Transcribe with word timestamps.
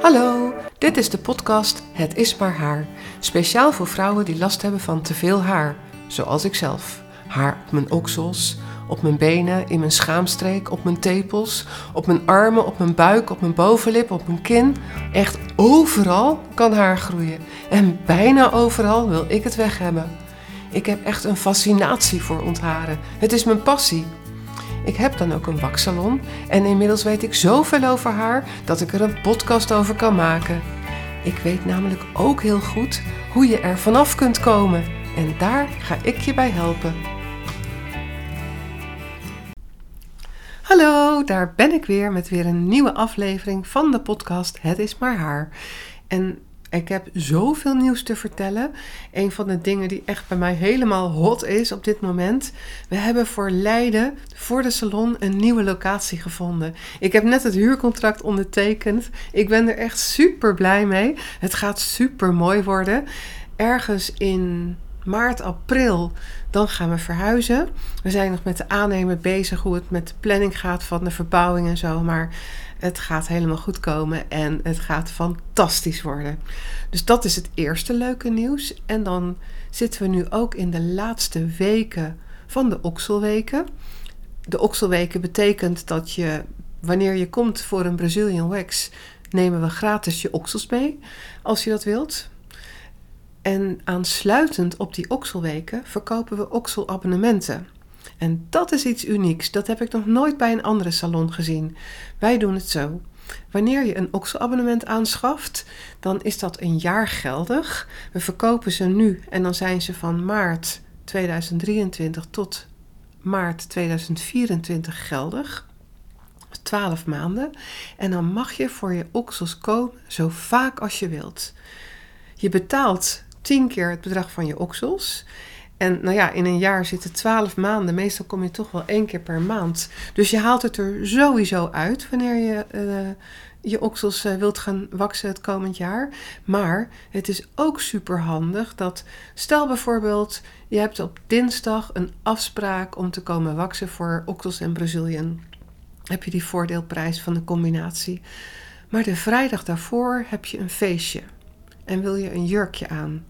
Hallo, 0.00 0.54
dit 0.78 0.96
is 0.96 1.10
de 1.10 1.18
podcast 1.18 1.82
Het 1.92 2.16
is 2.16 2.36
maar 2.36 2.56
haar. 2.56 2.86
Speciaal 3.18 3.72
voor 3.72 3.86
vrouwen 3.86 4.24
die 4.24 4.38
last 4.38 4.62
hebben 4.62 4.80
van 4.80 5.02
te 5.02 5.14
veel 5.14 5.42
haar, 5.42 5.76
zoals 6.06 6.44
ik 6.44 6.54
zelf. 6.54 7.02
Haar 7.28 7.56
op 7.66 7.72
mijn 7.72 7.90
oksels, 7.90 8.58
op 8.88 9.02
mijn 9.02 9.16
benen, 9.16 9.68
in 9.68 9.78
mijn 9.78 9.90
schaamstreek, 9.90 10.70
op 10.70 10.84
mijn 10.84 10.98
tepels, 10.98 11.66
op 11.92 12.06
mijn 12.06 12.26
armen, 12.26 12.66
op 12.66 12.78
mijn 12.78 12.94
buik, 12.94 13.30
op 13.30 13.40
mijn 13.40 13.54
bovenlip, 13.54 14.10
op 14.10 14.26
mijn 14.26 14.42
kin. 14.42 14.76
Echt 15.12 15.38
overal 15.56 16.40
kan 16.54 16.72
haar 16.72 16.98
groeien. 16.98 17.38
En 17.70 17.98
bijna 18.06 18.52
overal 18.52 19.08
wil 19.08 19.24
ik 19.28 19.44
het 19.44 19.54
weg 19.56 19.78
hebben. 19.78 20.16
Ik 20.70 20.86
heb 20.86 21.04
echt 21.04 21.24
een 21.24 21.36
fascinatie 21.36 22.22
voor 22.22 22.42
ontharen. 22.42 22.98
Het 23.18 23.32
is 23.32 23.44
mijn 23.44 23.62
passie. 23.62 24.04
Ik 24.88 24.96
heb 24.96 25.18
dan 25.18 25.32
ook 25.32 25.46
een 25.46 25.60
waksalon 25.60 26.20
en 26.48 26.64
inmiddels 26.64 27.02
weet 27.02 27.22
ik 27.22 27.34
zoveel 27.34 27.84
over 27.84 28.10
haar 28.10 28.48
dat 28.64 28.80
ik 28.80 28.92
er 28.92 29.00
een 29.00 29.20
podcast 29.20 29.72
over 29.72 29.94
kan 29.94 30.14
maken. 30.14 30.60
Ik 31.24 31.38
weet 31.38 31.64
namelijk 31.64 32.02
ook 32.12 32.42
heel 32.42 32.60
goed 32.60 33.02
hoe 33.32 33.46
je 33.46 33.60
er 33.60 33.78
vanaf 33.78 34.14
kunt 34.14 34.40
komen 34.40 34.84
en 35.16 35.34
daar 35.38 35.68
ga 35.68 35.96
ik 36.02 36.16
je 36.16 36.34
bij 36.34 36.50
helpen. 36.50 36.94
Hallo, 40.62 41.24
daar 41.24 41.52
ben 41.56 41.72
ik 41.72 41.84
weer 41.84 42.12
met 42.12 42.28
weer 42.28 42.46
een 42.46 42.68
nieuwe 42.68 42.94
aflevering 42.94 43.66
van 43.66 43.90
de 43.90 44.00
podcast 44.00 44.58
Het 44.62 44.78
is 44.78 44.98
maar 44.98 45.16
haar. 45.16 45.48
En 46.06 46.38
ik 46.70 46.88
heb 46.88 47.08
zoveel 47.12 47.74
nieuws 47.74 48.02
te 48.02 48.16
vertellen. 48.16 48.70
Een 49.12 49.32
van 49.32 49.46
de 49.46 49.60
dingen 49.60 49.88
die 49.88 50.02
echt 50.04 50.28
bij 50.28 50.38
mij 50.38 50.54
helemaal 50.54 51.10
hot 51.10 51.44
is 51.44 51.72
op 51.72 51.84
dit 51.84 52.00
moment. 52.00 52.52
We 52.88 52.96
hebben 52.96 53.26
voor 53.26 53.50
Leiden, 53.50 54.18
voor 54.34 54.62
de 54.62 54.70
salon, 54.70 55.16
een 55.18 55.36
nieuwe 55.36 55.62
locatie 55.62 56.18
gevonden. 56.18 56.74
Ik 57.00 57.12
heb 57.12 57.22
net 57.22 57.42
het 57.42 57.54
huurcontract 57.54 58.22
ondertekend. 58.22 59.10
Ik 59.32 59.48
ben 59.48 59.68
er 59.68 59.76
echt 59.76 59.98
super 59.98 60.54
blij 60.54 60.86
mee. 60.86 61.14
Het 61.40 61.54
gaat 61.54 61.80
super 61.80 62.34
mooi 62.34 62.62
worden. 62.62 63.04
Ergens 63.56 64.12
in 64.12 64.76
maart, 65.08 65.40
april, 65.40 66.12
dan 66.50 66.68
gaan 66.68 66.90
we 66.90 66.98
verhuizen. 66.98 67.68
We 68.02 68.10
zijn 68.10 68.30
nog 68.30 68.42
met 68.42 68.56
de 68.56 68.68
aannemer 68.68 69.18
bezig 69.18 69.60
hoe 69.60 69.74
het 69.74 69.90
met 69.90 70.08
de 70.08 70.14
planning 70.20 70.60
gaat 70.60 70.82
van 70.82 71.04
de 71.04 71.10
verbouwing 71.10 71.68
en 71.68 71.76
zo. 71.76 72.00
Maar 72.00 72.34
het 72.78 72.98
gaat 72.98 73.28
helemaal 73.28 73.56
goed 73.56 73.80
komen 73.80 74.30
en 74.30 74.60
het 74.62 74.78
gaat 74.78 75.10
fantastisch 75.10 76.02
worden. 76.02 76.38
Dus 76.90 77.04
dat 77.04 77.24
is 77.24 77.36
het 77.36 77.48
eerste 77.54 77.94
leuke 77.94 78.30
nieuws. 78.30 78.82
En 78.86 79.02
dan 79.02 79.36
zitten 79.70 80.02
we 80.02 80.08
nu 80.08 80.30
ook 80.30 80.54
in 80.54 80.70
de 80.70 80.82
laatste 80.82 81.46
weken 81.46 82.18
van 82.46 82.68
de 82.68 82.78
okselweken. 82.82 83.66
De 84.40 84.60
okselweken 84.60 85.20
betekent 85.20 85.86
dat 85.86 86.12
je, 86.12 86.42
wanneer 86.80 87.14
je 87.14 87.28
komt 87.28 87.60
voor 87.60 87.84
een 87.84 87.96
Brazilian 87.96 88.48
Wax, 88.48 88.90
nemen 89.30 89.60
we 89.60 89.68
gratis 89.68 90.22
je 90.22 90.32
oksels 90.32 90.66
mee, 90.66 90.98
als 91.42 91.64
je 91.64 91.70
dat 91.70 91.84
wilt. 91.84 92.28
En 93.48 93.80
aansluitend 93.84 94.76
op 94.76 94.94
die 94.94 95.10
okselweken 95.10 95.82
verkopen 95.84 96.36
we 96.36 96.50
okselabonnementen. 96.50 97.68
En 98.18 98.46
dat 98.50 98.72
is 98.72 98.84
iets 98.84 99.04
unieks. 99.04 99.50
Dat 99.50 99.66
heb 99.66 99.82
ik 99.82 99.92
nog 99.92 100.06
nooit 100.06 100.36
bij 100.36 100.52
een 100.52 100.62
andere 100.62 100.90
salon 100.90 101.32
gezien. 101.32 101.76
Wij 102.18 102.38
doen 102.38 102.54
het 102.54 102.68
zo. 102.68 103.00
Wanneer 103.50 103.84
je 103.84 103.96
een 103.96 104.08
okselabonnement 104.10 104.86
aanschaft, 104.86 105.64
dan 106.00 106.22
is 106.22 106.38
dat 106.38 106.60
een 106.60 106.78
jaar 106.78 107.08
geldig. 107.08 107.88
We 108.12 108.20
verkopen 108.20 108.72
ze 108.72 108.84
nu 108.84 109.22
en 109.30 109.42
dan 109.42 109.54
zijn 109.54 109.82
ze 109.82 109.94
van 109.94 110.24
maart 110.24 110.80
2023 111.04 112.26
tot 112.30 112.66
maart 113.20 113.68
2024 113.68 115.08
geldig. 115.08 115.66
12 116.62 117.06
maanden. 117.06 117.50
En 117.96 118.10
dan 118.10 118.24
mag 118.24 118.52
je 118.52 118.68
voor 118.68 118.94
je 118.94 119.06
oksels 119.10 119.58
komen 119.58 119.92
zo 120.06 120.28
vaak 120.28 120.80
als 120.80 120.98
je 120.98 121.08
wilt. 121.08 121.52
Je 122.34 122.48
betaalt 122.48 123.26
10 123.40 123.68
keer 123.68 123.90
het 123.90 124.00
bedrag 124.00 124.32
van 124.32 124.46
je 124.46 124.58
oksels. 124.58 125.24
En 125.78 125.98
nou 126.02 126.14
ja, 126.14 126.30
in 126.30 126.44
een 126.44 126.58
jaar 126.58 126.84
zitten 126.84 127.12
12 127.12 127.56
maanden. 127.56 127.94
Meestal 127.94 128.24
kom 128.24 128.42
je 128.42 128.50
toch 128.50 128.70
wel 128.70 128.82
één 128.86 129.06
keer 129.06 129.20
per 129.20 129.40
maand. 129.40 129.88
Dus 130.14 130.30
je 130.30 130.38
haalt 130.38 130.62
het 130.62 130.76
er 130.76 131.06
sowieso 131.06 131.68
uit 131.72 132.10
wanneer 132.10 132.34
je 132.34 132.66
uh, 132.74 133.08
je 133.60 133.80
oksels 133.80 134.24
uh, 134.24 134.34
wilt 134.34 134.58
gaan 134.58 134.86
waksen 134.90 135.28
het 135.28 135.40
komend 135.40 135.76
jaar. 135.76 136.08
Maar 136.44 136.88
het 137.10 137.28
is 137.28 137.46
ook 137.54 137.80
super 137.80 138.20
handig 138.20 138.74
dat, 138.74 139.04
stel 139.34 139.66
bijvoorbeeld, 139.66 140.40
je 140.68 140.78
hebt 140.78 141.00
op 141.00 141.20
dinsdag 141.26 141.90
een 141.92 142.12
afspraak 142.22 142.96
om 142.96 143.10
te 143.10 143.22
komen 143.22 143.56
waksen 143.56 143.88
voor 143.88 144.22
oksels 144.26 144.60
en 144.60 144.72
Brazilian. 144.72 145.40
Heb 146.04 146.24
je 146.24 146.30
die 146.30 146.44
voordeelprijs 146.44 147.20
van 147.20 147.34
de 147.34 147.44
combinatie. 147.44 148.20
Maar 148.88 149.02
de 149.02 149.16
vrijdag 149.16 149.64
daarvoor 149.64 150.24
heb 150.28 150.44
je 150.44 150.58
een 150.58 150.70
feestje 150.70 151.22
en 151.88 152.00
wil 152.00 152.16
je 152.16 152.32
een 152.32 152.46
jurkje 152.46 152.88
aan. 152.88 153.24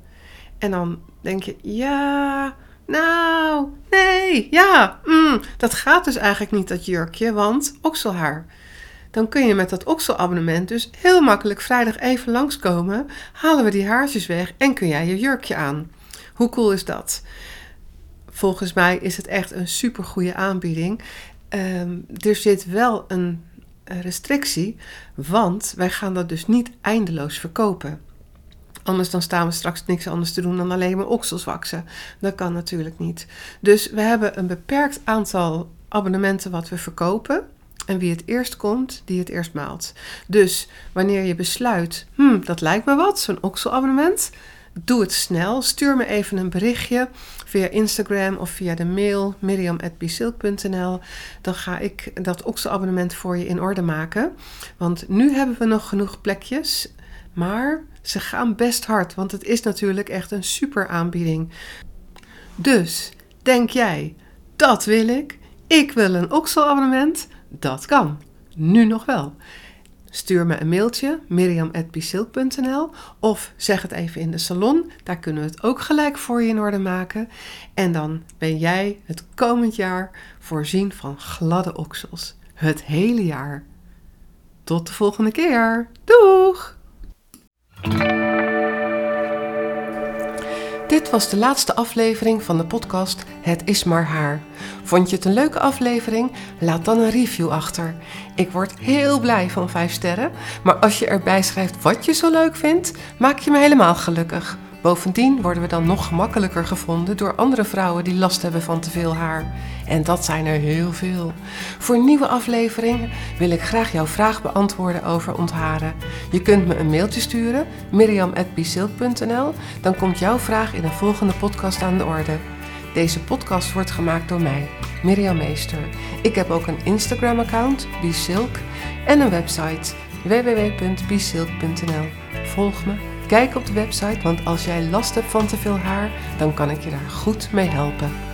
En 0.59 0.71
dan 0.71 1.01
denk 1.21 1.43
je, 1.43 1.57
ja, 1.63 2.55
nou, 2.87 3.69
nee, 3.91 4.49
ja, 4.51 5.01
mm, 5.05 5.41
dat 5.57 5.75
gaat 5.75 6.05
dus 6.05 6.17
eigenlijk 6.17 6.53
niet, 6.53 6.69
dat 6.69 6.85
jurkje, 6.85 7.33
want 7.33 7.79
okselhaar. 7.83 8.47
Dan 9.11 9.29
kun 9.29 9.47
je 9.47 9.55
met 9.55 9.71
dat 9.71 9.85
okselabonnement 9.85 10.69
dus 10.69 10.91
heel 10.99 11.21
makkelijk 11.21 11.61
vrijdag 11.61 11.99
even 11.99 12.33
langskomen, 12.33 13.07
halen 13.33 13.65
we 13.65 13.71
die 13.71 13.87
haartjes 13.87 14.27
weg 14.27 14.53
en 14.57 14.75
kun 14.75 14.89
jij 14.89 15.07
je 15.07 15.19
jurkje 15.19 15.55
aan. 15.57 15.91
Hoe 16.35 16.49
cool 16.49 16.73
is 16.73 16.85
dat? 16.85 17.23
Volgens 18.31 18.73
mij 18.73 18.97
is 18.97 19.17
het 19.17 19.27
echt 19.27 19.51
een 19.51 19.69
super 19.69 20.05
goede 20.05 20.35
aanbieding. 20.35 21.01
Um, 21.49 22.07
er 22.21 22.37
zit 22.37 22.67
wel 22.67 23.05
een 23.09 23.45
restrictie, 23.85 24.77
want 25.15 25.75
wij 25.77 25.91
gaan 25.91 26.15
dat 26.15 26.29
dus 26.29 26.47
niet 26.47 26.71
eindeloos 26.81 27.39
verkopen. 27.39 28.01
Anders 28.88 29.10
dan 29.10 29.22
staan 29.22 29.47
we 29.47 29.53
straks 29.53 29.87
niks 29.87 30.06
anders 30.06 30.32
te 30.32 30.41
doen 30.41 30.56
dan 30.56 30.71
alleen 30.71 30.97
maar 30.97 31.06
oksels 31.06 31.44
waksen. 31.44 31.84
Dat 32.19 32.34
kan 32.34 32.53
natuurlijk 32.53 32.99
niet. 32.99 33.26
Dus 33.60 33.91
we 33.91 34.00
hebben 34.00 34.38
een 34.38 34.47
beperkt 34.47 35.00
aantal 35.04 35.71
abonnementen 35.88 36.50
wat 36.50 36.69
we 36.69 36.78
verkopen. 36.78 37.47
En 37.87 37.98
wie 37.98 38.10
het 38.10 38.22
eerst 38.27 38.56
komt, 38.56 39.03
die 39.04 39.19
het 39.19 39.28
eerst 39.28 39.53
maalt. 39.53 39.93
Dus 40.27 40.69
wanneer 40.93 41.22
je 41.22 41.34
besluit, 41.34 42.06
hmm, 42.15 42.44
dat 42.44 42.60
lijkt 42.60 42.87
me 42.87 42.97
wat, 42.97 43.21
zo'n 43.21 43.38
okselabonnement. 43.43 44.31
Doe 44.84 45.00
het 45.00 45.12
snel. 45.12 45.62
Stuur 45.62 45.97
me 45.97 46.06
even 46.06 46.37
een 46.37 46.50
berichtje 46.50 47.09
via 47.44 47.69
Instagram 47.69 48.37
of 48.37 48.50
via 48.50 48.75
de 48.75 48.84
mail 48.84 49.34
miriam.bisilk.nl. 49.38 51.00
Dan 51.41 51.54
ga 51.54 51.78
ik 51.78 52.25
dat 52.25 52.43
okselabonnement 52.43 53.15
voor 53.15 53.37
je 53.37 53.47
in 53.47 53.60
orde 53.60 53.82
maken. 53.82 54.32
Want 54.77 55.09
nu 55.09 55.32
hebben 55.32 55.56
we 55.59 55.65
nog 55.65 55.88
genoeg 55.88 56.21
plekjes. 56.21 56.93
Maar 57.32 57.82
ze 58.09 58.21
gaan 58.21 58.55
best 58.55 58.85
hard, 58.85 59.15
want 59.15 59.33
het 59.33 59.45
is 59.45 59.63
natuurlijk 59.63 60.09
echt 60.09 60.31
een 60.31 60.45
super 60.45 60.89
aanbieding. 60.89 61.49
Dus, 62.55 63.13
denk 63.43 63.71
jij, 63.71 64.15
dat 64.57 64.85
wil 64.85 65.09
ik? 65.09 65.39
Ik 65.67 65.93
wil 65.93 66.15
een 66.15 66.33
okselabonnement? 66.33 67.29
Dat 67.49 67.87
kan. 67.87 68.19
Nu 68.55 68.85
nog 68.85 69.05
wel. 69.05 69.35
Stuur 70.11 70.47
me 70.47 70.61
een 70.61 70.69
mailtje, 70.69 71.21
miriam.bisilk.nl 71.27 72.91
of 73.19 73.53
zeg 73.57 73.83
het 73.83 73.93
even 73.93 74.21
in 74.21 74.31
de 74.31 74.39
salon. 74.39 74.91
Daar 75.03 75.19
kunnen 75.19 75.43
we 75.43 75.49
het 75.49 75.63
ook 75.63 75.81
gelijk 75.81 76.19
voor 76.19 76.43
je 76.43 76.49
in 76.49 76.61
orde 76.61 76.79
maken. 76.79 77.29
En 77.75 77.93
dan 77.93 78.23
ben 78.39 78.59
jij 78.59 79.01
het 79.05 79.25
komend 79.35 79.77
jaar 79.77 80.11
voorzien 80.39 80.93
van 80.93 81.19
gladde 81.19 81.77
oksels. 81.77 82.37
Het 82.55 82.85
hele 82.85 83.25
jaar. 83.25 83.65
Tot 84.65 84.87
de 84.87 84.93
volgende 84.93 85.31
keer. 85.31 85.89
Dit 90.98 91.10
was 91.10 91.31
de 91.31 91.36
laatste 91.36 91.75
aflevering 91.75 92.42
van 92.42 92.59
de 92.59 92.64
podcast 92.64 93.25
Het 93.41 93.62
is 93.64 93.84
maar 93.84 94.04
haar. 94.04 94.42
Vond 94.82 95.10
je 95.10 95.16
het 95.16 95.25
een 95.25 95.32
leuke 95.32 95.59
aflevering? 95.59 96.32
Laat 96.60 96.84
dan 96.84 96.98
een 96.98 97.10
review 97.10 97.48
achter. 97.48 97.94
Ik 98.34 98.50
word 98.50 98.78
heel 98.78 99.20
blij 99.20 99.50
van 99.50 99.71
5 99.71 99.92
sterren, 99.92 100.30
maar 100.62 100.74
als 100.74 100.98
je 100.98 101.06
erbij 101.06 101.42
schrijft 101.42 101.83
wat 101.83 102.04
je 102.04 102.12
zo 102.12 102.30
leuk 102.30 102.56
vindt, 102.56 102.92
maak 103.18 103.39
je 103.39 103.50
me 103.50 103.59
helemaal 103.59 103.95
gelukkig. 103.95 104.59
Bovendien 104.80 105.42
worden 105.42 105.63
we 105.63 105.69
dan 105.69 105.86
nog 105.86 106.07
gemakkelijker 106.07 106.66
gevonden 106.66 107.16
door 107.16 107.34
andere 107.34 107.65
vrouwen 107.65 108.04
die 108.04 108.15
last 108.15 108.42
hebben 108.42 108.63
van 108.63 108.80
te 108.80 108.91
veel 108.91 109.15
haar. 109.15 109.54
En 109.86 110.03
dat 110.03 110.25
zijn 110.25 110.47
er 110.47 110.59
heel 110.59 110.92
veel. 110.92 111.33
Voor 111.78 112.04
nieuwe 112.04 112.28
afleveringen 112.28 113.10
wil 113.39 113.51
ik 113.51 113.60
graag 113.60 113.92
jouw 113.92 114.07
vraag 114.07 114.42
beantwoorden 114.42 115.04
over 115.04 115.39
ontharen. 115.39 115.95
Je 116.30 116.42
kunt 116.42 116.66
me 116.66 116.77
een 116.77 116.91
mailtje 116.91 117.21
sturen, 117.21 117.66
miriam.bisilk.nl. 117.91 119.54
Dan 119.80 119.97
komt 119.97 120.19
jouw 120.19 120.39
vraag 120.39 120.75
in 120.75 120.84
een 120.84 120.91
volgende 120.91 121.33
podcast 121.33 121.83
aan 121.83 121.98
de 121.98 122.04
orde. 122.04 122.36
Deze 122.95 123.21
podcast 123.21 123.72
wordt 123.72 123.91
gemaakt 123.91 124.28
door 124.28 124.42
mij, 124.42 124.69
Miriam 125.03 125.36
Meester. 125.36 125.89
Ik 126.22 126.34
heb 126.34 126.51
ook 126.51 126.66
een 126.66 126.84
Instagram-account, 126.84 127.86
Bisilk, 128.01 128.57
en 129.07 129.21
een 129.21 129.30
website, 129.30 129.95
www.bisilk.nl. 130.22 132.07
Volg 132.45 132.86
me 132.86 133.17
Kijk 133.28 133.54
op 133.54 133.66
de 133.66 133.72
website, 133.72 134.21
want 134.22 134.45
als 134.45 134.65
jij 134.65 134.83
last 134.83 135.15
hebt 135.15 135.30
van 135.30 135.47
te 135.47 135.57
veel 135.57 135.78
haar, 135.78 136.10
dan 136.39 136.54
kan 136.54 136.71
ik 136.71 136.80
je 136.84 136.91
daar 136.91 137.10
goed 137.10 137.53
mee 137.53 137.69
helpen. 137.69 138.28